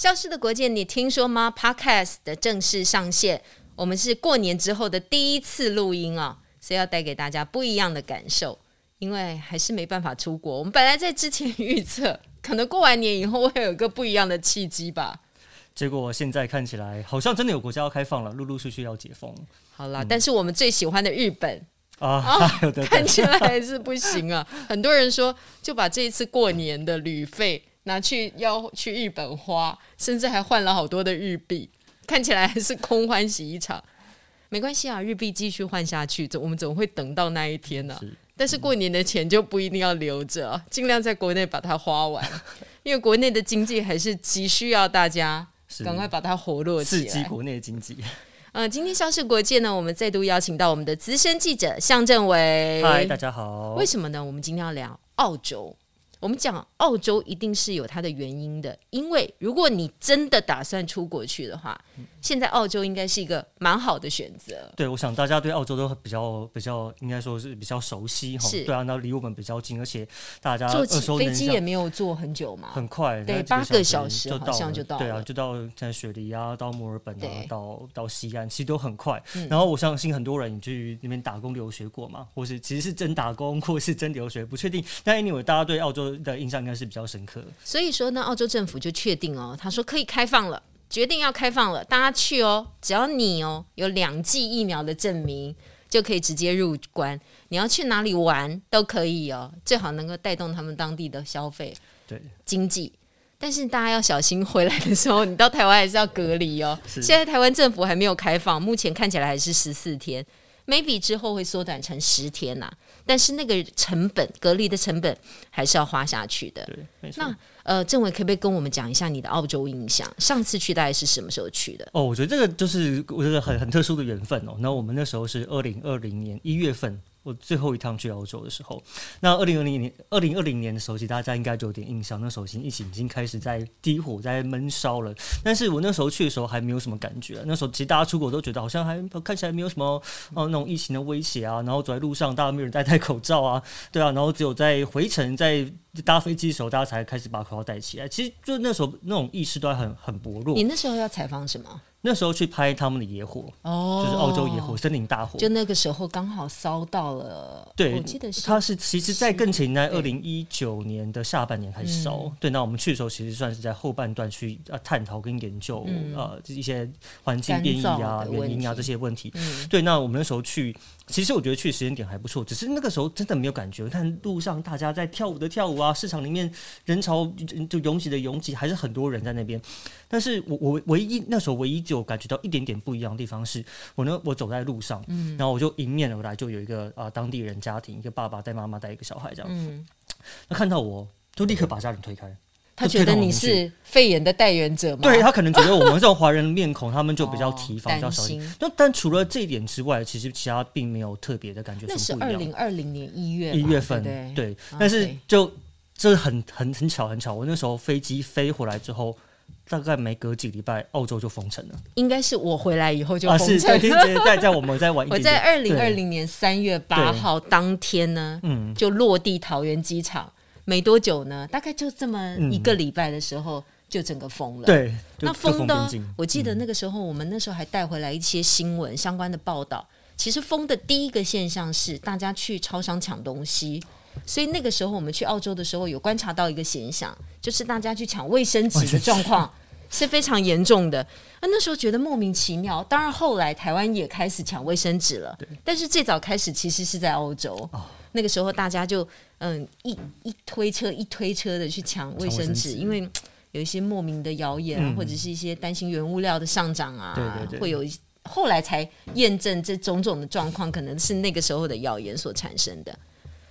[0.00, 3.42] 消失的国界，你听说吗？Podcast 的正式上线，
[3.76, 8.58] 我们是过年之后的第一次录音啊，所以要带给大家不一样的感受。
[8.98, 15.20] 因为还是没办法出国，我们本来在之前预测，可能过完年以后会有一个不一样的契机吧。
[15.74, 19.30] 结果现在看起来，好像真的有国家要开放了，陆陆续续要解封。
[19.76, 21.60] 好啦，嗯、但是我们最喜欢的日本
[21.98, 22.24] 啊，
[22.62, 24.46] 哦、看起来还是不行啊。
[24.66, 31.70] 很多人说，就把这一次过年的旅费拿去要去日本花，甚至还换了好多的日币，
[32.06, 33.82] 看起来还是空欢喜一场。
[34.48, 38.00] 没关系啊，日币继续换下去，总我们总会等到那一天呢、啊。
[38.36, 42.26] 但是过年的钱就不一定要留着，尽量在国内把它花完，
[42.82, 45.46] 因为国内的经济还是急需要大家
[45.84, 47.96] 赶快把它活络起来，刺激国内的经济。
[48.00, 48.04] 嗯、
[48.64, 52.82] 呃，今天消失国界呢，我们再度邀请到我们的资深记者向正伟。
[52.82, 53.74] 嗨，大家好。
[53.74, 54.24] 为什么呢？
[54.24, 55.76] 我们今天要聊澳洲。
[56.20, 61.78] 我们讲澳洲一定是有它的原因的，因为如果你真的打算出国去的话，
[62.20, 64.70] 现在澳洲应该是一个蛮好的选择。
[64.76, 68.46] 对，我想大家对澳洲都比较比较，应该说是比较熟悉哈。
[68.46, 70.06] 是，对啊，那离我们比较近，而且
[70.42, 75.02] 大家坐起飞机也没有坐很久嘛，很快，对，八个小时好像就到了。
[75.02, 79.22] 对啊，就到在雪梨啊，到墨尔本啊，到到西安，其实都很快。
[79.48, 84.84] 然后我相信很多人你去那边打工留学过嘛，或是其实是真打工，或是真留学，不确定。
[85.02, 86.90] 但 anyway，大家对澳洲的印象应该是。
[86.90, 95.54] 比较深刻，所以说呢，澳洲政府就确定哦，他说可以开放了，决定要开放了，大家去哦，只要你哦有两剂疫苗的证明，
[95.88, 97.16] 就可以直接入关。
[97.50, 101.72] 你要去哪里玩都可以哦，最好能够带动他们当地的消费、
[102.08, 102.92] 对经济。
[103.38, 106.76] 但是大家要小心，回来的时候你到台湾还是要隔离哦。
[106.84, 110.26] 现在台湾政府还没有开放，目前看起来还是十四天。
[110.66, 112.72] maybe 之后会缩短成十天呐、啊，
[113.10, 115.18] 但是那个成本隔离的成本
[115.50, 116.64] 还是要花下去的。
[116.66, 117.24] 对，没错。
[117.24, 120.08] 那呃，政委可不可以跟我们讲一下你的澳洲印象？
[120.18, 121.88] 上次去大概是什么时候去的？
[121.92, 124.54] 哦，我觉得这个就是我觉得很很特殊的缘分哦。
[124.60, 127.02] 那我们那时候是二零二零年一月份。
[127.22, 128.82] 我最后一趟去澳洲的时候，
[129.20, 132.20] 那二零二零年二零二零年的时候，其实大家应该就有点印象。
[132.20, 135.14] 那时候疫情已经开始在低火，在闷烧了。
[135.44, 137.42] 但是我那时候去的时候还没有什么感觉。
[137.46, 140.02] 那时候其实大家出国都觉得好像还看起来没有什么
[140.34, 141.56] 哦、那种疫情的威胁啊。
[141.62, 144.10] 然后走在路上，大家没有人戴戴口罩啊，对啊。
[144.12, 145.70] 然后只有在回程在
[146.04, 148.08] 搭飞机的时候，大家才开始把口罩戴起来。
[148.08, 150.54] 其实就那时候那种意识都还很很薄弱。
[150.54, 151.80] 你那时候要采访什么？
[152.02, 155.38] 那时候去拍他们的野火，哦，就是澳洲野火，森林大火。
[155.38, 158.40] 就那个时候刚好烧到了，对，我记得是。
[158.40, 162.32] 它是其实，在更前，在二零一九年的下半年开始烧。
[162.40, 165.86] 对，那我们去的时候，其实算是在后半段去呃探讨跟研究
[166.16, 166.90] 呃一些
[167.22, 169.30] 环境变异啊、原因啊这些问题。
[169.68, 170.74] 对，那我们那时候去。
[171.06, 173.88] 其实我觉得去时间点还不错，只是那个时候真的没有感觉。
[173.88, 176.50] 看路上大家在跳舞的跳舞啊，市场里面
[176.84, 177.30] 人潮
[177.68, 179.60] 就拥挤的拥挤，还是很多人在那边。
[180.08, 183.64] 但是我我唯一那时候唯一就感觉到一点点不一样的地方是，
[183.94, 189.86] 我呢我走在路上，嗯，然后我就迎面而来就有一个啊、呃、当地人家庭，一个爸爸带妈妈带一个小孩这样，嗯，
[190.48, 192.34] 那看到我就立刻把家人推开。
[192.76, 195.02] 他觉得你是肺炎的代言者吗？
[195.02, 198.40] 对，他可能觉得我们这种华人面孔，他们就比较提防，比较小心。
[198.58, 201.84] 那但除了这一点之外，其实其他并没有特别的感觉。
[201.86, 204.02] 那是二零二零年一月一月份，
[204.34, 204.56] 对。
[204.78, 205.52] 但是就
[206.00, 209.14] 这很很很巧很巧，我那时候飞机飞回来之后，
[209.68, 211.74] 大概没隔几礼拜，澳洲就封城了。
[211.96, 213.46] 应该是我回来以后就封城。
[213.46, 215.06] 啊，是在在我们在玩。
[215.12, 220.32] 我在二零二零年三月八号当天呢，嗯，就落地桃园机场。
[220.64, 224.64] 没多久呢，大概就这么一个礼拜的时候，嗯、就整个封了。
[224.64, 229.86] 对，那封的，我记得那个时候，我们那时候还带回来一些新闻、嗯、相关的报道。
[230.16, 233.82] 其实封的第一个现象是，大家去超商抢东西。
[234.26, 239.52] 所以那个时候我们去澳洲的时候，有观察到一个现象，就是大家去抢卫生纸的状况
[239.90, 241.06] 是非常严重的。
[241.40, 242.84] 那那时候觉得莫名其妙。
[242.84, 247.54] 当然后来台湾也开始抢卫生纸了，对但是最早开始其实是在欧洲。
[247.72, 249.06] 哦那个时候大家就
[249.38, 253.08] 嗯一一推车一推车的去抢卫生纸，因为
[253.52, 257.14] 有一些莫名的谣言啊，或者是一些担心原物料的上涨啊，
[257.60, 257.84] 会有
[258.24, 262.98] 后来才验证这种种的状况可能是那个时候的谣言所产生的。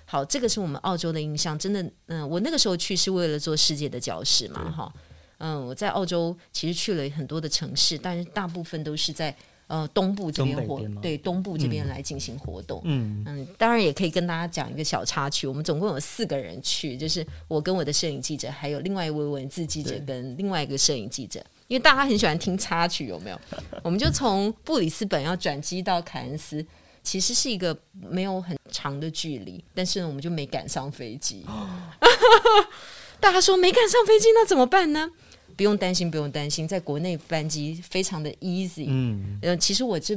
[0.10, 4.92] 好，这个是我们澳洲的印象，真的嗯，我那个时候去是为了做世界的教室嘛，哈，
[5.38, 9.36] 嗯，我在澳洲其实去了很多的城市，但是大部分都是在。
[9.70, 15.46] 呃，东部这边活对东部这边来进行活动，嗯嗯，当然也可以跟大家讲一个小插曲。
[15.46, 21.40] 我们总共有四个人去，就是我跟我的摄影记者，还有另外一位文字记者跟另外一个摄影记者。
[21.68, 23.40] 因为大家很喜欢听插曲，有没有？
[23.84, 26.66] 我们就从布里斯本要转机到凯恩斯，
[27.04, 31.46] 其实是一个没有很长的距离，但是呢，我们就没赶上飞机。
[33.20, 35.10] 大家说没赶上飞机，那怎么办呢？
[35.58, 38.86] 不用担心，不用担心，在国内班机非常的 easy。
[38.88, 40.16] 嗯，呃，其实我这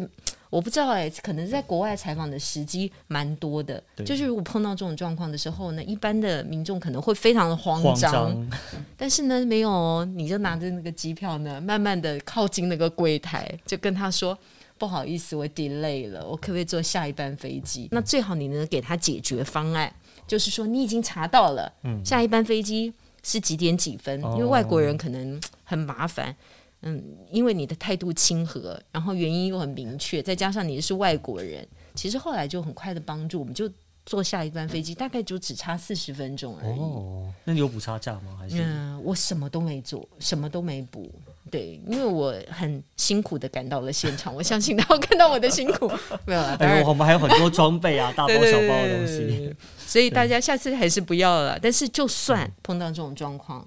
[0.50, 8.49] 我不知道哎，可能在国外采访的时机蛮多的，就是如果碰到这种状况的时候呢，一般的民众可能会非常的慌张，
[8.96, 14.38] 但是呢，没有哦，你就拿着那个机票呢，慢慢的靠近那个柜台，就跟他说。
[14.82, 17.87] 不好意思，我 delay 了，我可不可以坐下一班飞机？
[17.93, 19.94] 那最好你能给他解决方案，
[20.26, 22.93] 就是说你已经查到了，嗯，下一班飞机
[23.23, 24.20] 是几点几分？
[24.32, 26.34] 因为外国人可能很麻烦，
[26.81, 27.00] 嗯，
[27.31, 31.64] 因为你的态度亲和，然后原因又很明确，再加上你是外国人，
[31.94, 33.70] 其实后来就很快的帮助，我们就
[34.05, 36.81] 坐下一班飞机，大概就只差四十分钟而已。
[36.81, 38.37] 哦，那你有补差价吗？
[38.37, 38.61] 还是？
[38.61, 41.08] 嗯，我什么都没做，什么都没补。
[41.50, 45.91] 对，因为我很辛苦的赶到了现场，我相信他会看到我的辛苦。
[46.25, 51.59] 没有了，哎呦，我们还有很多装备啊，大包小包的东西，对对对对，所以大家下次还是不要了。
[51.61, 53.67] 但是就算碰到这种状况，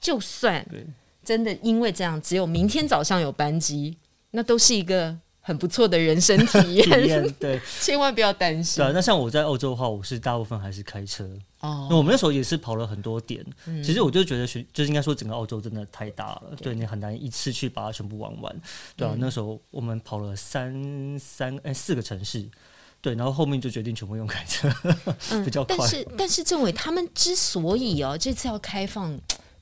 [0.00, 0.64] 就算
[1.24, 3.96] 真的因为这样，只有明天早上有班机，
[4.30, 5.18] 那都是一个。
[5.40, 8.76] 很不错的人生体验， 体验 对，千万不要担心。
[8.82, 11.24] 对啊，那像我在欧洲的话，我是大部分还是开车。
[11.60, 13.44] 哦，那我们那时候也是跑了很多点。
[13.66, 18.60] 嗯、其实我就觉得，学就是应该说，整个澳洲真的太大了，对，对你很难一次去把它全部玩完。
[18.96, 22.48] 对啊，嗯、那时候我们跑了三三哎四个城市，
[23.00, 24.70] 对，然后后面就决定全部用开车，
[25.30, 25.76] 嗯、 比较快。
[25.76, 29.18] 但是但是政委他们之所以哦这次要开放。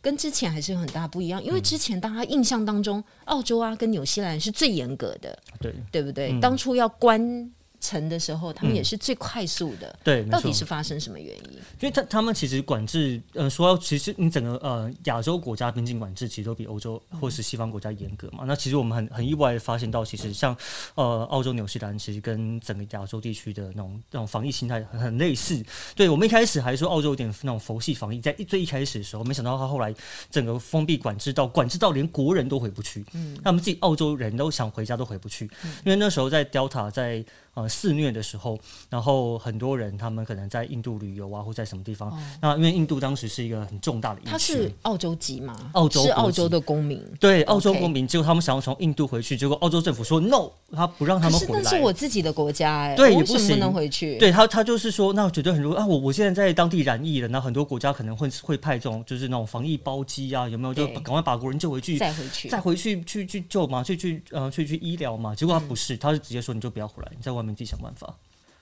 [0.09, 6.33] 跟之前还是有很大不一样，因为之前大家印象当中，澳洲啊跟纽西兰是最严格的，对对不对？
[6.33, 7.53] 嗯、当初要关。
[7.81, 9.89] 成的时候，他们也是最快速的。
[9.89, 11.53] 嗯、对，到底是发生什么原因？
[11.81, 18.41] 因为他他们其实管制，呃，说其实你整个呃亚洲国家边境管制其实都比欧洲或是西方国家严格嘛。
[18.43, 20.57] 嗯、那其实我们很很意外的发现到，其实像
[20.95, 25.65] 呃澳洲、纽西兰，其实跟整个亚洲地区的那种那种防疫心态很很类似。
[25.95, 29.95] 对，我们一开始还说澳洲有点那种佛系防疫，在最一开始的时候，没想到他后来
[30.31, 33.05] 整个封闭管制到管制到连国人都回不去。
[33.13, 37.25] 嗯，他们自己澳洲人都想回家都回不去，嗯、因为那时候在 Delta 在。
[37.59, 38.57] 呃，肆虐的时候，
[38.89, 42.09] 然后很多人他们可能在印度旅游啊，或在什么地方。
[42.09, 45.57] 哦、那因为印度当时是一个很重大的疫情，他是澳洲籍嘛？
[45.73, 48.07] 澳洲是澳洲的公民，对，澳洲公民。
[48.07, 51.63] 结果他们想要从印度回去，结果澳洲政府说 no，他不让他们回来。
[51.65, 54.17] 那是我自己的国家哎、欸，对，为什么不能回去？
[54.19, 60.75] 对他，他就是说，那我觉得很多啊，我我现在在当地染疫了，那很多国家可能会会派这种就是那种防疫包机啊，有没有？
[60.75, 65.35] 就赶快把国人救回去，再回去，再回去去去救嘛，去去呃去去医疗嘛。
[65.35, 68.19] 结果他不是，嗯、他是直接说你就不要回来，你在外面自己想办法。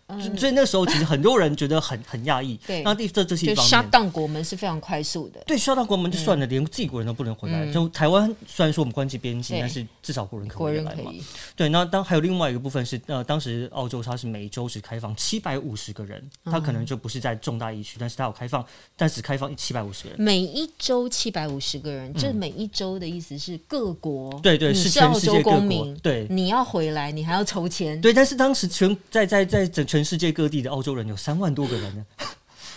[0.09, 2.57] 嗯、所以那时候其实很多人觉得很很讶异。
[2.67, 3.69] 对，那第这这是一方面。
[3.69, 5.41] 杀到国门是非常快速的。
[5.47, 7.65] 对，杀到国门就算了，嗯、连自己国人都不能回来。
[7.65, 11.13] 嗯、就台湾虽然说我们关起边境，但是至少国人可以回来嘛。
[11.55, 18.65] 对，那当还有另外一个部分是，呃，当时澳洲它是每周只开放七百五十个人，它可能就不是在重大疫区，但是它有开放，
[18.97, 20.21] 但只开放七百五十个人。
[20.21, 24.39] 每一周七百五十个人，这每一周的意思是各国。
[24.41, 25.95] 对对，是全世界各国。
[26.03, 28.01] 对，你要回来，你还要筹钱。
[28.01, 30.71] 对，但是当时全在在在整全世界各地的。
[30.71, 32.05] 澳洲人有三万多个人呢。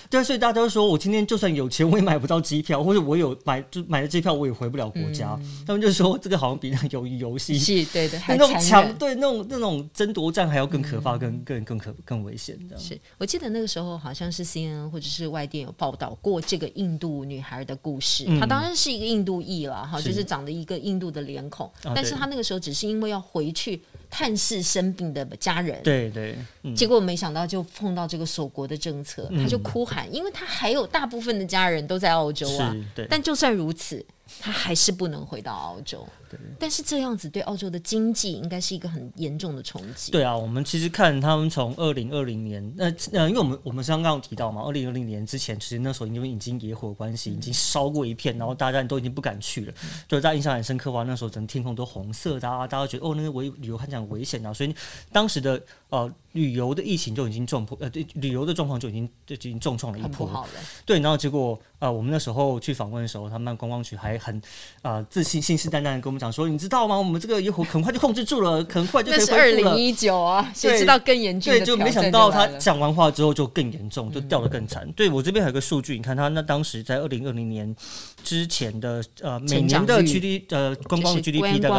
[0.10, 5.38] 对，所以大家都说，我今天就算有钱，我也买不到机票，或者我有买就买了机票，我也回不了国家。
[5.40, 12.58] 嗯、他们就说，这个好像比那个鱿鱼游戏是对的， 那种强对那种那种争夺战还要更可怕，更更更可更危险。
[12.68, 18.26] 的是我记得那个时候好像是 CNN 或者是外电有报道过这个印度女孩的故事。
[18.40, 32.76] 她、嗯、当然是一个印度裔了哈，就是长得一个印度的脸孔，是但是她那个时候只是因为要回去探视生病的家人，对对，嗯、结果没想到就碰到这个锁国的政策，他就哭喊，嗯、因为他还有大部分的家人都在澳洲啊，
[33.10, 34.06] 但就算如此。
[34.40, 40.12] 他还是不能回到澳洲，对但是这样子对澳洲的经济应该是一个很严重的冲击。
[40.12, 49.74] 对啊，我们其实看他们从二零二零年，那呃，因为我们我们刚刚提到嘛，二零二零年之前，其实那时候因为已经野火关系，已经烧过一片，然后大家都已经不敢去了，
[50.08, 50.92] 就大家印象很深刻。
[50.92, 54.76] 哇，那时候整个天空都红色的啊，大家觉得哦，那个危旅游很讲危险啊，所以
[55.12, 60.28] 当时的呃旅游的疫情就已经重破，呃，对旅游的状况就已经就已经重创了一波。
[60.28, 60.52] 好了，
[60.86, 64.40] 对，然后结果呃，我们那时候去访问的时候，他们观光局还很。
[64.82, 66.98] 啊、呃，自信信誓旦旦的跟我们讲说，你知道吗？
[66.98, 69.38] 我们这个野火很快就控制住了，很快就可以恢复了。
[69.38, 71.52] 二零一九啊，谁知道更严重？
[71.52, 74.84] 对，就没想到他讲完话之后就更严重，就掉得更惨。
[74.86, 77.76] 嗯、对我这边还有个数据，你看他那当时在二零二零年
[78.24, 81.70] 之前的呃每年的 GDP 呃观光的 GDP 大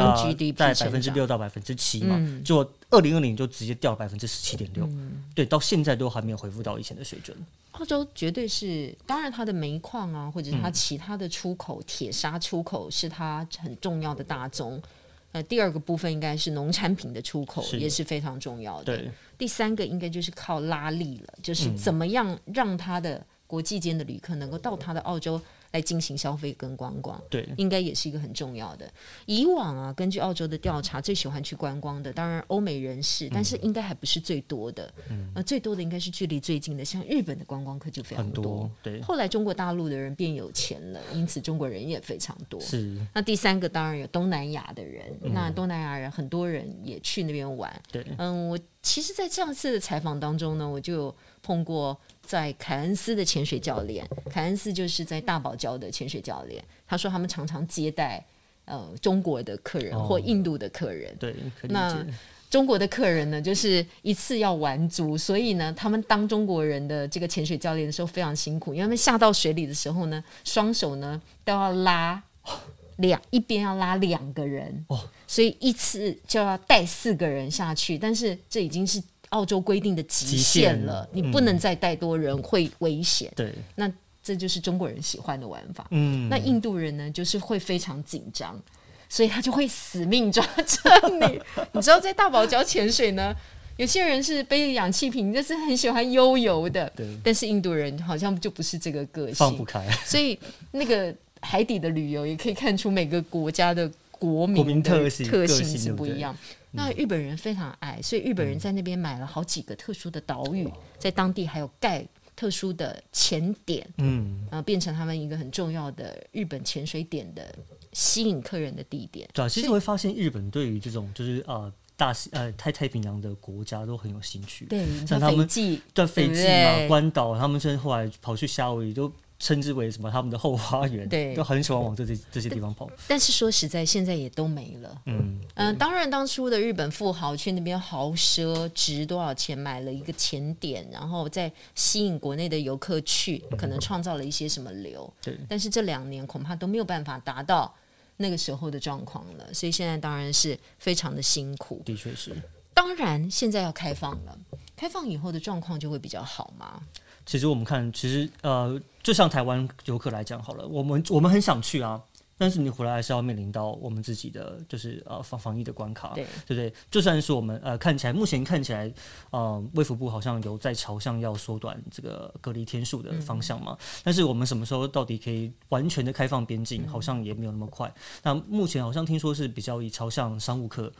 [0.68, 4.88] 概在百分之六到百分之七嘛，嗯、就二零二零就直接掉百分之十七点六，
[5.34, 7.36] 对，到现在都还没有恢复到以前的水准。
[7.72, 14.82] 澳洲绝对是，当然它的煤矿啊，或者是它其他的出口，铁砂、嗯、出口是它很重要的大宗。
[15.32, 19.00] 呃，第二个部分应该是农产品的出口，是也是非常重要的。
[19.38, 25.40] 第三个应该就是靠拉力了，就是怎么样让它的国际间的旅客能够到它的澳洲
[25.72, 28.90] 来进行消费跟观光，对，应该也是一个很重要的。
[29.26, 34.92] 以往啊，根据澳洲的调查，最喜欢去观光的，当然欧美人士，但是应该还不是最多的。
[35.10, 38.42] 嗯，呃，最多的应该是距离最近的，像日本的观光客就非常多。
[38.42, 42.60] 多对，后来中国大陆的人变有钱了，因此中国人也非常多。
[42.60, 42.96] 是。
[43.14, 47.70] 那第三个当然有东南亚的人，嗯、那东南亚人很多人也去那边玩。
[47.92, 51.98] 对，嗯，我其实，在上次的采访当中呢，我就有碰过。
[52.22, 56.62] 在凯恩斯的潜水教练，凯恩斯就是在大堡礁的潜水教练。
[56.86, 58.24] 他说他们常常接待
[58.66, 61.10] 呃中国的客人或印度的客人。
[61.14, 62.06] 哦、对，那
[62.48, 72.22] 中国的客人呢，就是一次要玩足，所以呢，他们当中国人的这个潜水教练的时候非常辛苦，因为他们下到水里的时候呢，双手呢都要拉
[72.98, 79.02] 两一边要拉两个人，哦，所以一次就要带四个人下去，但是这已经是。
[79.30, 83.32] 澳洲规定的极限了，限你不能再带多人，嗯、会危险。
[83.34, 83.90] 对，那
[84.22, 85.86] 这就是中国人喜欢的玩法。
[85.90, 88.60] 嗯，那印度人呢，就是会非常紧张，
[89.08, 91.40] 所以他就会死命抓着你。
[91.72, 93.34] 你知道，在大堡礁潜水呢，
[93.76, 96.92] 有些人是背着氧气瓶，就是很喜欢悠游的。
[96.96, 99.88] 对，但是印度人好像就不是这个个性，放不开。
[100.04, 100.38] 所以
[100.72, 106.36] 那个海底的旅游也可以看出每个国家的国民的特性特性是不一样。
[106.72, 117.54] 那日本人非常爱，所以日本人在那边买了好几个特殊的岛屿，在当地还有盖特殊的潜点，嗯，然后变成他们一个很重要的日本潜水点的
[117.92, 119.28] 吸引客人的地点。
[119.32, 129.12] 对啊，其实会发现日本对于这种就是呃大西呃太太平洋的国家都很有兴趣，对，像他们对对斐济嘛、关岛，他们甚至后来跑去夏威夷都。
[129.40, 130.10] 称之为什么？
[130.10, 132.88] 他们的后花园，对，都很喜欢往这些这些地方跑。
[133.08, 135.02] 但是说实在，现在也都没了。
[135.06, 145.10] 嗯嗯、呃，当然，当初的日本富豪去那边豪奢，值多少钱买了一个前点，然后再吸引国内的游客去，可能创造了一些什么流。
[145.22, 145.46] 对、嗯。
[145.48, 147.74] 但是这两年恐怕都没有办法达到
[148.18, 151.80] 那个时候的状况了，所以现在当然是非常的辛苦。
[151.86, 152.36] 的确是。
[152.74, 154.38] 当然，现在要开放了，
[154.76, 156.82] 开放以后的状况就会比较好吗？
[157.26, 162.02] 其实我们看，其实呃，就像台湾游客来讲好了，我们我们很想去啊，
[162.36, 166.72] 但是你回来还是要面临到我们自己的就是呃防防疫的关卡，对，对不对？
[166.90, 168.92] 就算是我们呃看起来目前看起来，
[169.30, 177.86] 呃，卫福部好像有在朝向要缩短这个隔离天数的方向嘛，嗯、但是我们什么时候到底可以完全的开放边境，好像也没有那么快。
[177.88, 180.92] 嗯、那目前好像听说是比较以朝向商务客，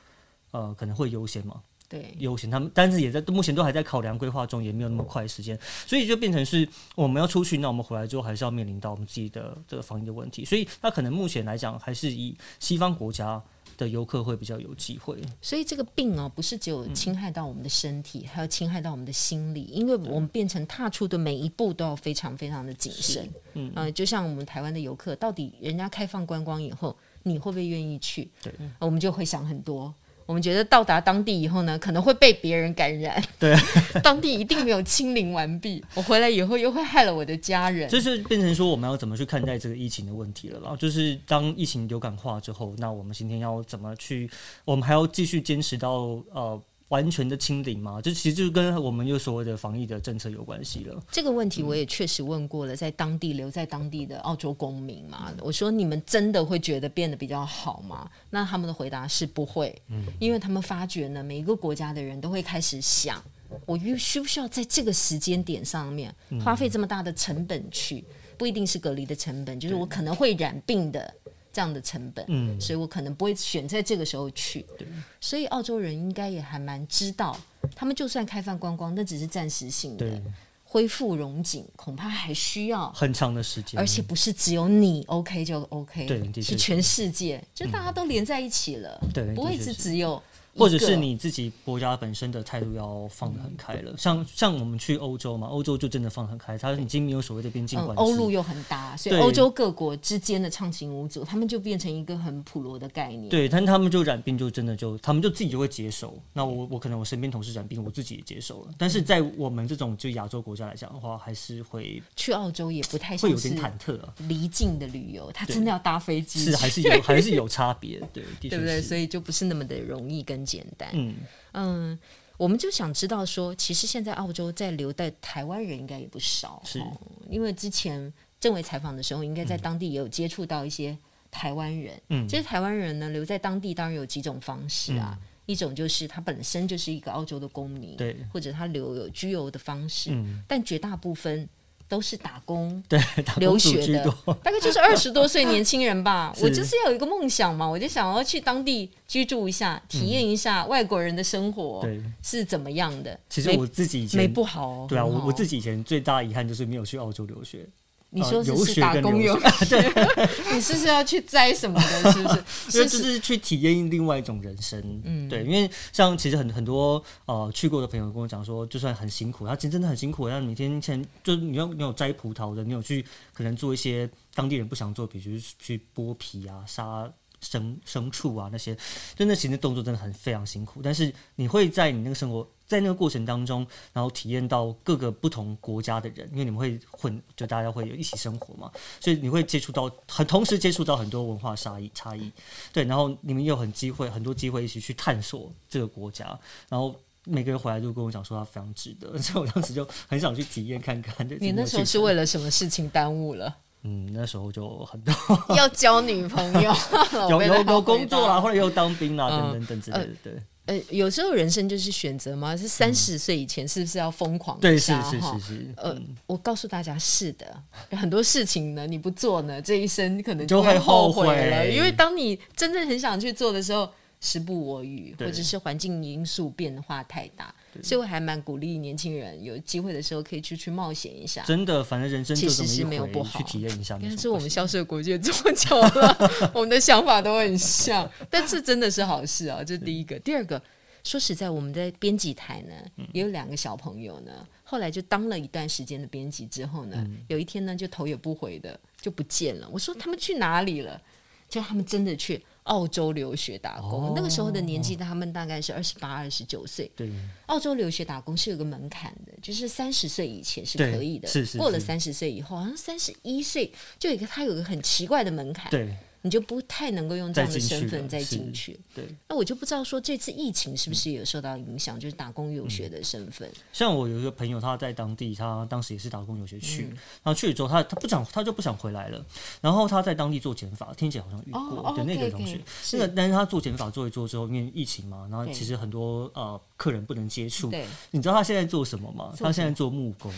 [0.53, 1.61] 呃，可能会优先嘛。
[1.91, 13.43] 对，优先他们，但是也在目前都还在考量规划中，也没有那么快的时间，所以就变成是我们要出去，那我们回来之后还是要面临到我们自己的这个防疫的问题，所以他可能目前来讲还是以西方国家
[13.77, 15.17] 的游客会比较有机会。
[15.43, 23.29] 所以这个病哦，不是只有侵害到我们的身体，嗯、还有侵害到我们的心理，因为我们变成踏出的每一步都要非常非常的谨慎。
[23.55, 28.31] 嗯、呃，就像我们台湾的游客，到底人家开放观光以后，你会不会愿意去？
[28.41, 29.93] 对，我们就会想很多。
[30.31, 33.21] 我们觉得到达当地以后呢，可能会被别人感染。
[33.37, 33.53] 对，
[34.01, 35.85] 当地一定没有清零完毕。
[35.95, 37.89] 我回来以后又会害了我的家人。
[37.89, 40.61] 就是变成说，我们要怎么去看待这个疫情的问题了？
[40.61, 44.31] 然后就是当疫情流感化之后，那我们今天要怎么去？
[44.65, 45.91] 我们还要继续坚持到
[46.33, 46.63] 呃。
[46.91, 48.01] 完全的清零吗？
[48.03, 51.01] 这其实就是跟我们又所谓的防疫的政策有关系了。
[51.11, 58.11] 这个问题我也确实问过了，在当地留在当地的澳洲公民嘛，我说你们真的会觉得变得比较好吗？
[58.29, 63.23] 那他们的回答是不会，嗯，因为他们发觉呢，每一个国家的人都会开始想，
[63.65, 68.05] 我需需不需要在这个时间点上面花费这么大的成本去？
[68.37, 71.15] 不一定是隔离的成本，就是我可能会染病的。
[71.53, 74.65] 这样的成本，嗯，所以我可能不会选在这个时候去。
[74.79, 74.87] 对，
[75.21, 77.37] 所以澳洲人应该也还蛮知道，
[77.75, 80.23] 他们就算开放观光，那只是暂时性的，
[80.65, 86.57] 恢复融景恐怕还需要很长的时间，而且不是只有你 OK 就 OK，对，是。
[86.57, 90.23] 全世界，就大家都连在一起了，嗯、对，不会是只有。
[90.57, 103.29] 或者是你自己国家本身的态度要放得很开了，像像我们去欧洲嘛，欧洲就真的放得很开，它已经没有所谓的边境管制，欧陆又很大，所以欧洲各国之间的畅行无阻，他们就变成一个很普罗的概念。
[103.29, 106.21] 对，但他们就染病就真的就他们就自己就会接受。
[106.33, 108.75] 那我我可能我身边同事染病，我自己也接受了。
[108.77, 114.13] 但是在我们这种就亚洲国家来讲的话，还是会去澳洲也不太会有点忐忑啊。
[114.29, 118.81] 离境的旅游，他真的要搭飞机，是还是有还是有差别，对， 对不对？
[118.83, 120.89] 所以就不是那么的容易跟简单。
[120.93, 121.15] 嗯。
[121.53, 121.99] 嗯，
[122.37, 126.83] 我们就想知道说，其实现在澳洲在留的台湾人应该也不少，是。
[127.29, 130.97] 因为之前政委采访的时候，应该在当地也有接触到一些
[131.31, 132.01] 台湾人。
[132.09, 141.49] 嗯，其实台湾人呢，留在当地当然有几种方式啊，嗯、一种就是他本身就是一个澳洲的公民，对，或者他留有居留的方式，嗯，但绝大部分
[141.91, 142.99] 都是打工对
[143.39, 144.05] 留学的，
[144.45, 146.33] 大概就是二十多岁年轻人吧。
[146.41, 151.85] 我就是要有一个梦想嘛，我就想要去当地居住一下，体验一下外国人的生活
[152.23, 153.19] 是怎么样的。
[153.29, 157.67] 其实我自己以前没不好哦，对啊，我我自己以前最大遗憾就是没有去澳洲留学。
[158.13, 159.81] 你说是，是打工游学，对，
[160.53, 162.13] 你是不是要去摘什么的？
[162.13, 162.45] 是不是？
[162.77, 164.83] 因为就是去体验另外一种人生。
[165.05, 170.29] 嗯，对，因为像其实很很多呃去过的朋友跟我讲说，就算很辛苦，他其实真的很辛苦。
[170.29, 177.09] 他每天前就是你要你有摘葡萄的，你有去可能做一些当地人不想做，比如去剥皮啊、杀
[177.41, 178.77] 生牲畜啊那些，
[179.15, 180.81] 就那其实动作真的很非常辛苦。
[180.83, 182.49] 但是你会在你那个生活。
[182.71, 188.71] 在那个过程当中，然后体验到各个不同国家的人，因为你们会混，就大家会有一起生活嘛，
[189.01, 192.31] 所以你会接触到很同时接触到很多文化差异差异，
[192.73, 196.27] 对，然后你们也有很机会很多机会一起去探索这个国家，
[196.69, 196.95] 然后
[197.25, 201.29] 每个人回来都跟我讲说他非常值得， 所以我当时就很想去体验看看。
[201.41, 203.53] 你那时候是为了什么事情耽误了？
[203.83, 205.15] 嗯，那时候就很多
[205.57, 206.73] 要交女朋友，
[207.31, 210.33] 有有有工作啦，或者又当兵啦，等等等之类的，对。
[210.67, 212.57] 呃，有时候人生就是选择吗？
[212.57, 214.69] 是三十岁以前是不是要疯狂一下？
[214.69, 215.75] 对，是是是是。
[215.77, 215.97] 呃，
[216.27, 217.47] 我告诉大家，是的，
[217.91, 221.67] 很多事情呢，你不做呢，这一生可能就会后悔了。
[221.69, 223.89] 因为当你真正很想去做的时候。
[224.21, 231.43] 时不我与，或者是环境因素变化太大，所以我还蛮鼓励年轻人有机会的时候可以出去冒险一下。
[231.45, 233.99] 真的，反正人生其实是没有不好，去体验一下。
[234.03, 239.65] 但是我们消失的国界这么久了， 我们的想法都很像，但是真的是好事啊！
[239.65, 240.63] 这是第一个，第二个，
[241.03, 242.75] 说实在，我们在编辑台呢，
[243.15, 249.67] 也有两个小朋友呢，后来就当了一段时间的编辑之后呢，嗯、有一天呢，就头也不回的就不见了。
[249.73, 251.01] 我说他们去哪里了？
[251.49, 252.45] 就他们真的去。
[252.71, 256.91] 澳洲留学打工，哦、那个时候的年纪，他们大概是二十八、二十九岁。
[256.95, 257.11] 对，
[257.47, 265.69] 澳洲留学打工是有个门槛的，就是三十岁以前是可以的，是是是，过了三十岁以后，好像三十一岁就有一个，他有个很奇怪的门槛。
[265.71, 265.95] 对。
[266.23, 269.05] 你就不太能够用这样的身份再进去，对。
[269.29, 273.51] 那我就不知道说这次疫情是不是有受到影响，就是打工游学的身份。
[273.73, 276.83] 像我有一个朋友，他在当地，他当时也是打工游学去，
[277.23, 279.25] 然后去了之后，他他不想，他就不想回来了。
[279.63, 282.61] 然后他在当地做减法，听起来好像遇过，对那个同学，
[282.93, 287.71] 那个但是他做减法做一做之后，因为疫情嘛，然后其实很多呃客人不能接触。
[287.71, 289.33] 对，你知道他现在做什么吗？
[289.39, 290.31] 他现在做木工，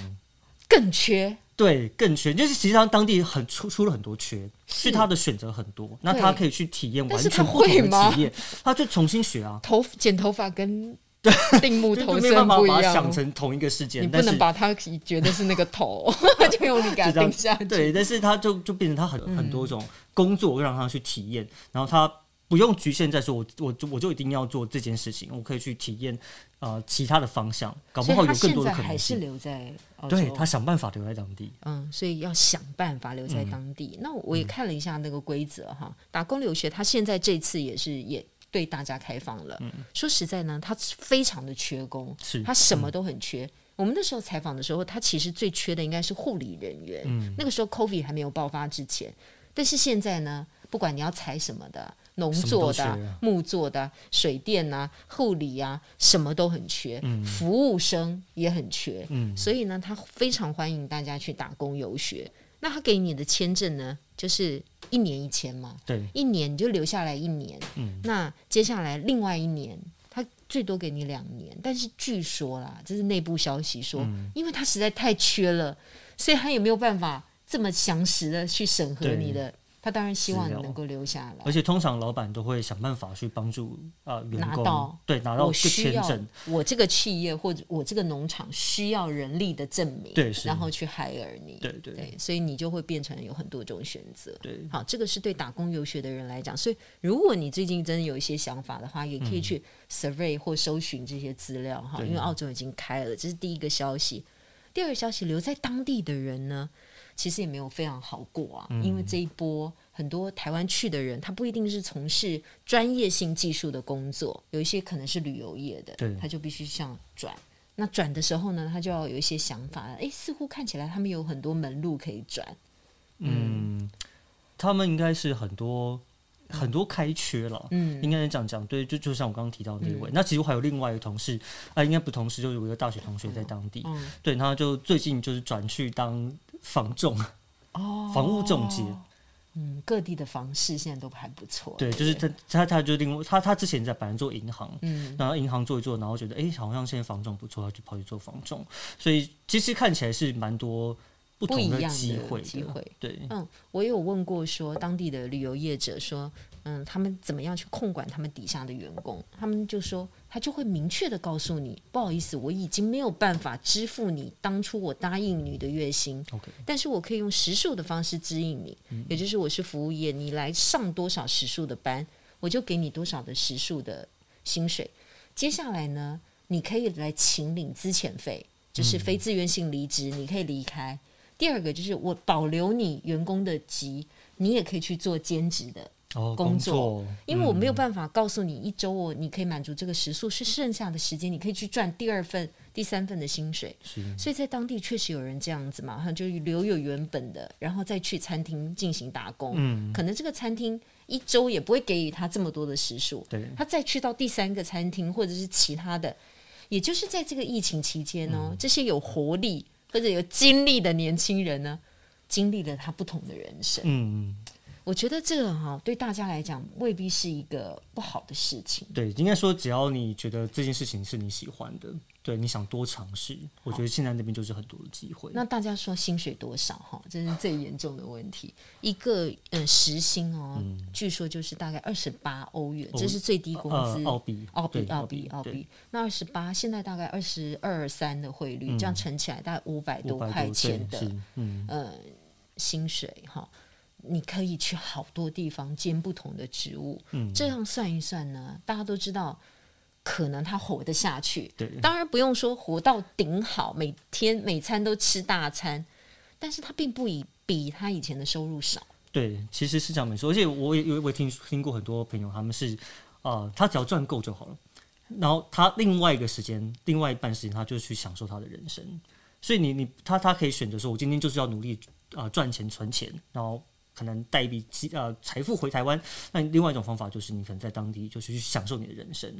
[0.69, 1.37] 更缺。
[1.63, 8.33] 对，更缺，就是实际上当地很出出了很多缺，是他的选择很多，那他可以去体验完全不同的体验，
[8.65, 9.61] 他就重新学啊。
[9.63, 16.13] 头剪头发跟对钉木头是不一样，没办法把它想成同一个事件，你不能把他觉得是那个头，
[16.51, 17.65] 就用你给他钉下去。
[17.67, 19.81] 对，但是他就就变成他很很多种
[20.13, 22.13] 工作让他去体验，然后他。
[22.49, 26.19] 不用局限在说，我我就我就一定要做这件事情，我可以去体验
[26.63, 28.89] 呃其他的方向，搞不好有更多的可能性。
[28.89, 29.75] 还是留在
[30.09, 33.97] 对他想办法留在当地，嗯，所以要想办法留在当地。
[33.97, 39.59] 嗯、那我也看了一下那个规则哈，嗯、打工留学，他现在这次也是也对大家开放了。
[39.61, 43.45] 嗯、说实在呢，他非常的缺工，是他什么都很缺。
[43.45, 47.03] 嗯、我们那时候采访的时候，他其实最缺的应该是护理人员。
[47.07, 49.13] 嗯，那个时候 COVID 还没有爆发之前，
[49.53, 51.93] 但是现在呢，不管你要采什么的。
[52.17, 62.31] 农作的、啊、木作的、水电啊、护理啊，什么都很缺，嗯、服务生也很缺，嗯、所以呢，他非常欢迎大家去打工游学。
[62.61, 67.59] 那他给你的签证呢，就是一年一签嘛，对，一年你就留下来一年。
[67.77, 69.77] 嗯、那接下来另外一年，
[70.11, 71.57] 他最多给你两年。
[71.63, 75.77] 但是据说啦，这是内部消息说，嗯、因为他实在太缺了，
[76.17, 79.53] 所以他也没有办法这么详实的去审核你的。
[79.83, 86.25] 他当然希望你能够留下来，而且通常老板都会想办法去帮助啊、呃、员工拿到对拿到签证。
[86.47, 94.33] 我这个企业或者我这个农场需要人力的证明，对，然后去 hire 你，对对，对，所以你就会变成有很多种选择。
[94.41, 96.57] 对，好，这个是对打工游学的人来讲。
[96.57, 104.23] 所以如果你最近真的有一些想法的话，也可以去 survey 或搜寻这些资料哈，嗯、因为澳洲已经开了，这是第一个消息。
[104.73, 106.71] 第二个消息，留在当地的人呢，
[107.23, 109.73] 其实也没有非常好过啊，嗯、因为这一波。
[109.95, 117.35] 很多台湾去的人，他不一定是从事专业性技术的工作，有一些可能是旅游业的，对他就必须像转。
[117.75, 119.83] 那转的时候呢，他就要有一些想法。
[120.01, 122.57] 哎，似乎看起来他们有很多门路可以转。
[123.19, 123.91] 嗯，嗯
[124.57, 126.01] 他们应该是很多
[126.49, 127.69] 很多开缺了。
[127.71, 128.67] 嗯，应该是这样讲。
[128.67, 130.09] 对，就就像我刚刚提到的那位。
[130.09, 131.39] 嗯、那其实我还有另外一个同事，
[131.75, 133.83] 啊，应该不同事，就有一个大学同学在当地。
[133.85, 136.33] 嗯，对，他就最近就是转去当
[136.63, 137.19] 房仲，
[137.73, 138.83] 哦，房屋中介。
[139.55, 141.75] 嗯，各地的房市现在都还不错。
[141.77, 148.65] 对，就是他，他，他就另外，他，他之前在本来做银行，嗯，然后银行做一做，然后觉得，哎，好像现在房仲不错，他就跑去做房仲。
[148.99, 150.97] 所以其实看起来是蛮多
[151.39, 152.93] 不同的机会的机会。
[152.99, 156.33] 对，嗯，我有问过说当地的旅游业者说，
[156.65, 159.23] 嗯，他们怎么样去控管他们底下的员工？
[159.39, 172.07] 他们就说，他就会明确的告诉你，不好意思，我已经没有办法支付你当初我答应你的月薪，OK，但是我可以用时数的方式支应你，嗯，也就是我是服务业，你来上多少时数的班，
[172.39, 174.07] 我就给你多少的时数的
[174.45, 174.89] 薪水。
[175.35, 180.99] 接下来呢，你可以来请领资遣费，就是非自愿性离职，你可以离开。
[181.39, 193.75] 第二个就是我保留你员工的级，你也可以去做兼职的哦、工作因为我没有办法告诉你一周我你可以满足这个时数，是剩下的时间你可以去赚第二份、第三份的薪水。
[194.19, 199.55] 所以在当地确实有人这样子嘛，哈，就留有原本的，然后再去餐厅进行打工。
[199.57, 206.15] 嗯，可能这个餐厅一周也不会给予他这么多的时数，对，他再去到第三个餐厅或者是其他的，
[206.69, 209.65] 也就是在这个疫情期间呢、哦嗯，这些有活力。
[209.95, 211.79] 或者有经历的年轻人呢，
[212.27, 213.85] 经历了他不同的人生。
[213.87, 214.35] 嗯，
[214.85, 218.87] 我觉得这个哈对大家来讲未必是一个不好的事情。
[218.93, 221.89] 对，应该说只要你觉得这件事情是你喜欢的，
[222.23, 225.31] 对，你想多尝试，我觉得现在那边就是很多的机会。
[225.35, 227.01] 那大家说薪水多少哈？
[227.09, 228.53] 这是最严重的问题。
[228.81, 234.05] 一个嗯时薪哦、嗯，据说就是大概二十八欧元，这是最低工资。
[234.05, 235.67] 澳币，澳币，澳币，澳币。
[235.91, 241.93] 那二十八，现在大概二十二三的汇率，这样乘起来大概五百多块钱的嗯呃
[242.57, 243.49] 薪水哈。
[244.03, 249.39] 你可以去好多地方兼不同的职务，嗯，这样算一算呢，大家都知道。
[250.05, 255.87] 可能他活得下去，对，当然不用说活到顶好，每天每餐都吃大餐，
[256.41, 258.85] 但是他并不以比他以前的收入少。
[259.13, 262.77] 对，其实是这样没错，而且我也我也听听过很多朋友，他们是
[263.23, 264.59] 啊、呃，他只要赚够就好了，
[265.21, 268.85] 然后他另外一个时间，另外一半时间，他就去享受他的人生。
[269.41, 271.79] 所以你你他他可以选择说，我今天就是要努力
[272.17, 273.63] 啊赚、呃、钱存钱，然后
[273.95, 276.01] 可能带一笔呃财富回台湾。
[276.33, 279.33] 那另外一种方法就是你可能在当地就是去享受你的人生。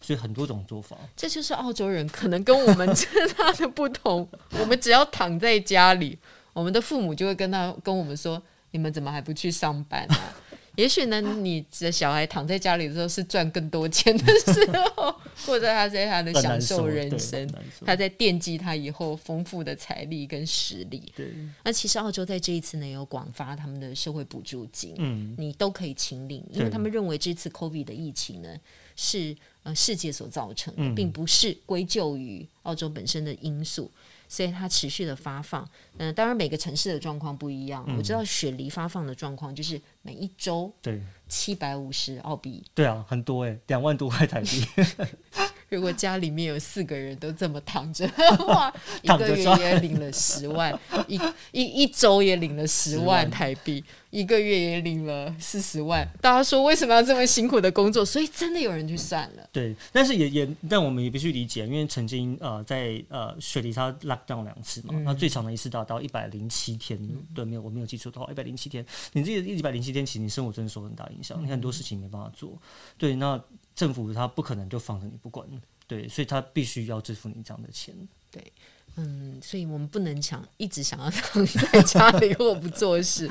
[0.00, 4.28] 所以很多种做法，这就是澳洲人可能跟我们最大的不同。
[4.60, 6.18] 我们只要躺在家里，
[6.52, 10.36] 我们的父母就会跟他跟我们说：“你们怎么还不去上班、啊？”
[10.76, 15.14] 也许呢，你的小孩躺在家里的时候是赚更多钱的时候，
[15.46, 17.48] 或者他在他的享受人生，
[17.84, 21.02] 他在惦记他以后丰富的财力跟实力。
[21.16, 21.32] 对，
[21.62, 28.48] 那其实澳洲在这一次呢，有广发他们的社会补助金，嗯，你都可以请领，因为他们认为这次 COVID 的疫情呢
[28.96, 29.36] 是。
[29.64, 35.62] 呃，世界所造成的，并不是归咎于澳洲本身的因素，嗯，所以它持续的发放。
[35.98, 37.96] 嗯，呃，当然每个城市的状况不一样，嗯。
[37.96, 44.64] 我知道雪梨发放的状况就是每一周对七百五十澳币，对啊，很多诶，两万多块台币。
[45.76, 50.72] 如果家里面有四个人都这么躺着的话， 一个月也领了十万，
[51.08, 51.20] 一
[51.52, 56.08] 一一周也领了十万台币，一个月也领了四十万。
[56.20, 58.04] 大家说为什么要这么辛苦的工作？
[58.04, 59.48] 所以真的有人去算了。
[59.52, 66.98] 对，但是也也，但我们也必须理解，因为曾经呃在呃雪梨它 lock down 两次嘛，那、嗯、最长的一次达到一百零七天，
[67.34, 68.84] 对，没有我没有记错的话，一百零七天。
[69.12, 72.56] 你这一百零七天，其实你生活真的受很大影响，你很多事情没办法做。
[72.96, 73.40] 对，那。
[73.74, 75.46] 政府他不可能就放着你不管，
[75.86, 77.94] 对，所以他必须要支付你这样的钱。
[78.30, 78.52] 对，
[78.96, 83.26] 嗯，所以我们不能想一直想要躺在家里或不做事。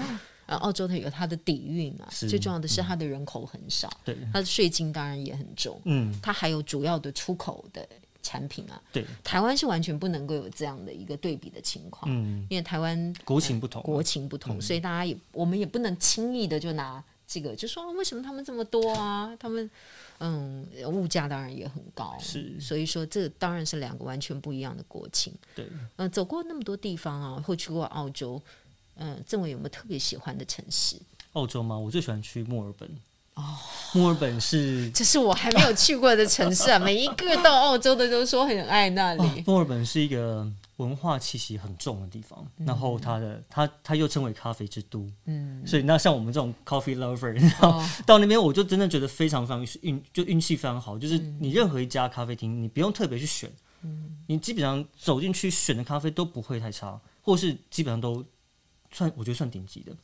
[0.46, 7.88] 啊， 澳洲它有它的底蕴啊，最重要的是它的人口很少，对，它的税金当然也很重，嗯，它还有主要的出口的
[8.22, 19.72] 产品啊，对，台湾是完全不能够有这样的一个对比的情况，嗯，因为台湾国情不同，呃，国情不同，嗯，所以大家也我们也不能轻易的就拿这个就说为什么他们这么多啊，他们。
[20.20, 25.34] 嗯，物价当然也很高，是，所以说这当然是两个完全不一样的国情。
[25.56, 28.42] 对，嗯，走过那么多地方啊，或去过澳洲，
[28.96, 30.98] 嗯，政委有没有特别喜欢的城市？
[31.34, 31.78] 澳洲吗？
[31.78, 32.90] 我最喜欢去墨尔本。
[33.36, 33.44] 哦，
[33.94, 36.80] 墨尔本是，这是我还没有去过的城市啊！
[36.80, 39.22] 每一个到澳洲的都说很爱那里。
[39.22, 40.52] 哦，墨尔本是一个。
[40.78, 53.50] 文化气息很重的地方，嗯、然后它的它它又称为咖啡之都，嗯，所以那像我们这种 coffee lover，然后到那边我就真的觉得非常非常运，就运气非常好，就是你任何一家咖啡厅，你不用特别去选，
[53.84, 58.26] 嗯，你基本上走进去选的咖啡都不会太差，或是基本上都
[58.92, 59.96] 算我觉得算顶级的，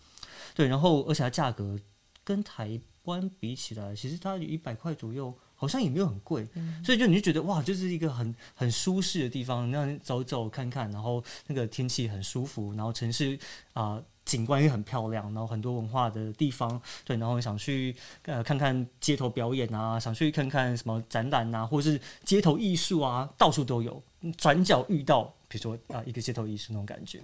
[0.53, 1.77] 对，然后而且它价格
[2.23, 2.79] 跟台
[3.09, 5.37] 湾比起来，其实它有一百块左右。
[5.61, 13.37] 好像也没有很贵，嗯，所以就你就觉得哇，就是一个很很舒适的地方，那走走看看，然后那个天气很舒服，然后城市
[13.73, 24.01] 啊，呃、景观也很漂亮，然后很多文化的地方，对，然后想去呃看看街头表演啊，想去看看什么展览啊，或者是街头艺术啊，到处都有，
[24.37, 27.19] 转角遇到，比如说啊一个街头艺术那种感觉。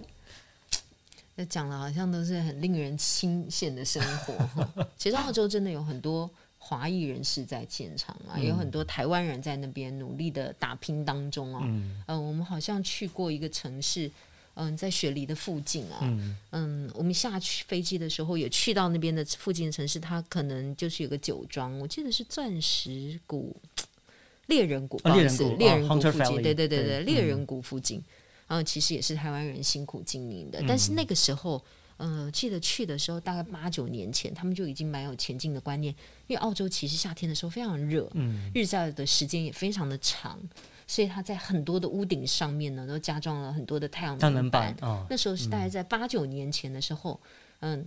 [1.36, 4.68] 那讲的好像都是很令人钦羡的生活。
[4.98, 11.60] 其实澳洲真的有很多华裔人士在现场啊，嗯、有很多台湾人在那边努力的打拼当中啊。
[11.64, 14.08] 嗯、呃，我们好像去过一个城市，
[14.54, 15.98] 嗯、呃，在雪梨的附近啊。
[16.02, 23.54] 嗯，嗯，我们下去飞机的时候也去到那边的附近的城市，它可能就是有个酒庄，我记得是钻石谷。
[24.46, 28.00] 猎人谷，不好意思，猎人谷附近，对对对对，猎人谷附近，
[28.48, 30.62] 嗯，其实也是台湾人辛苦经营的。
[30.68, 31.62] 但是那个时候，
[31.98, 35.94] 嗯，记得去的时候，大概八九年前，他们就已经蛮有前进的观念。
[36.26, 40.38] 因为澳洲其实夏天的时候非常热，嗯，日照的时间也非常的长，
[40.86, 44.76] 所以他在很多的屋顶上面呢，都加装了很多的太阳能板。
[45.08, 47.20] 那时候是大概在八九年前的时候，
[47.60, 47.86] 嗯，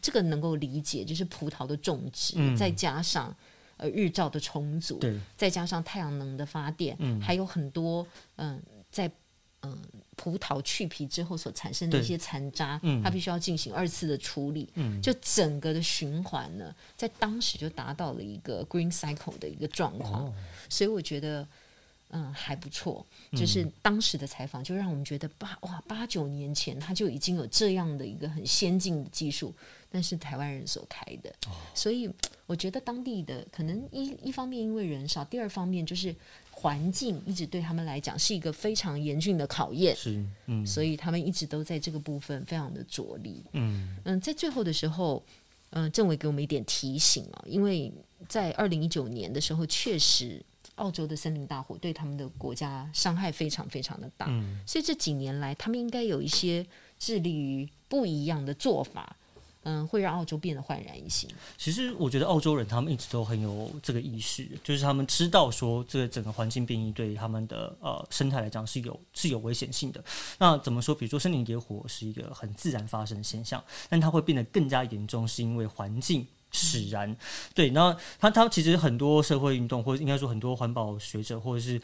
[0.00, 3.34] 这个能够理解，就是葡萄的种植，再加上。
[3.78, 9.12] 呃，日照的充足，对再加上太阳能的发电，嗯、还有很多嗯、呃，在
[9.66, 20.34] 嗯、呃、葡萄去皮之后所产生的一些残渣，嗯、它必须要进行二次的处理，嗯、就整个的循环呢，在当时就达到了一个 green cycle 的一个状况，哦、
[20.68, 21.46] 所以我觉得。
[22.10, 23.04] 嗯，还不错。
[23.32, 29.52] 就是当时的采访，就让我们觉得八哇八九年前他就已经有这样的一个很先进的技术，
[29.90, 31.28] 但是台湾人所开的。
[31.48, 32.08] 哦、所以
[32.46, 36.14] 我觉得当地的可能一一方面因为人少，第二方面就是
[36.58, 39.94] 环境一直对他们来讲是一个非常严峻的考验。
[39.94, 43.44] 是，嗯，所以他们一直都在这个部分非常的着力。
[43.52, 45.22] 嗯嗯，在最后的时候，
[45.70, 47.92] 嗯、呃，政委给我们一点提醒啊，因为
[48.26, 50.42] 在二零一九年的时候，确实。
[50.76, 56.66] 澳洲的森林大火对他们的国家伤害非常非常的大，嗯，所以这几年来，他们应该有一些
[56.98, 59.16] 致力于不一样的做法，
[59.68, 61.28] 嗯，会让澳洲变得焕然一新。
[61.58, 70.02] 其实我觉得澳洲人他们一直都很有这个意识，就是他们知道说这个整个环境变异对他们的呃生态来讲是有是有危险性的。
[70.38, 70.94] 那怎么说？
[70.94, 76.24] 比如说森林野火是一个很自然发生的现象，但它会变得更加严重，是因为环境。
[76.52, 77.14] 使然，
[77.54, 81.78] 对，那他他其实很多社会运动，或者应该说很多环保学者，或者是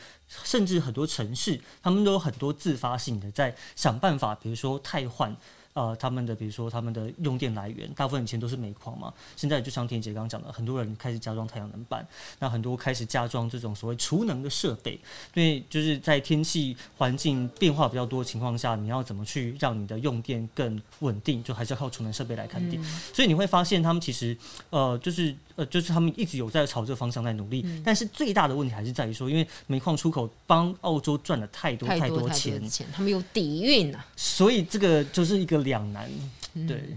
[0.45, 5.37] 甚至很多城市，他们都有很多自发性的在想办法，比如说汰换。
[5.75, 12.07] 呃，他们的比如说他们的用电来源，大部分以前都是煤矿嘛，现在就像田姐刚刚讲的，很多人开始加装太阳能板，
[12.39, 15.01] 那很多开始加装这种所谓储能的设备，
[15.35, 24.37] 因为就是在天气环境变化比较多的情况下，你要怎么去让你的用电更稳定，就还是要靠储能设备来看电，嗯、所以你会发现他们其实
[24.71, 25.35] 呃就是。
[25.57, 32.63] 呃，就是他们一直有在朝这个方向在努力，嗯、但是最大的问题还是在于说，因为煤矿出口帮澳洲赚了太多太多钱，
[32.93, 36.11] 他们有底蕴啊，所以这个就是一个两难。
[36.55, 36.97] 嗯、对，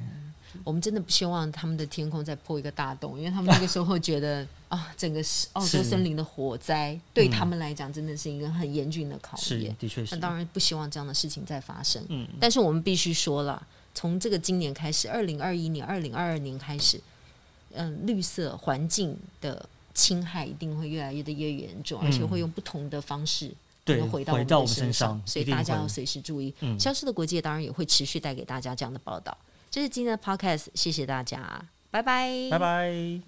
[0.63, 5.22] 我们真的不希望他们的天空再破一个大洞，因为他们那个时候会觉得 啊，整个
[5.54, 9.46] 澳洲森林的火灾对他们来讲真的是一个很严峻的考验。
[9.46, 10.15] 是，的确是。
[10.15, 12.04] 那当然不希望这样的事情再发生。
[12.10, 17.00] 嗯，但是我们必须说了，从这个今年开始，二零二一年、二零二二年开始。
[17.76, 23.52] 嗯，绿色环境的侵害一定会越来越的越严重，嗯、而且会用不同的方式
[23.84, 26.54] 对回到我们的身上，所以大家要随时注意。
[26.62, 29.38] 嗯，消失的国界当然也会持续带给大家这样的报道。
[29.70, 33.26] 这是今天的 Podcast，谢谢大家，拜拜，拜拜。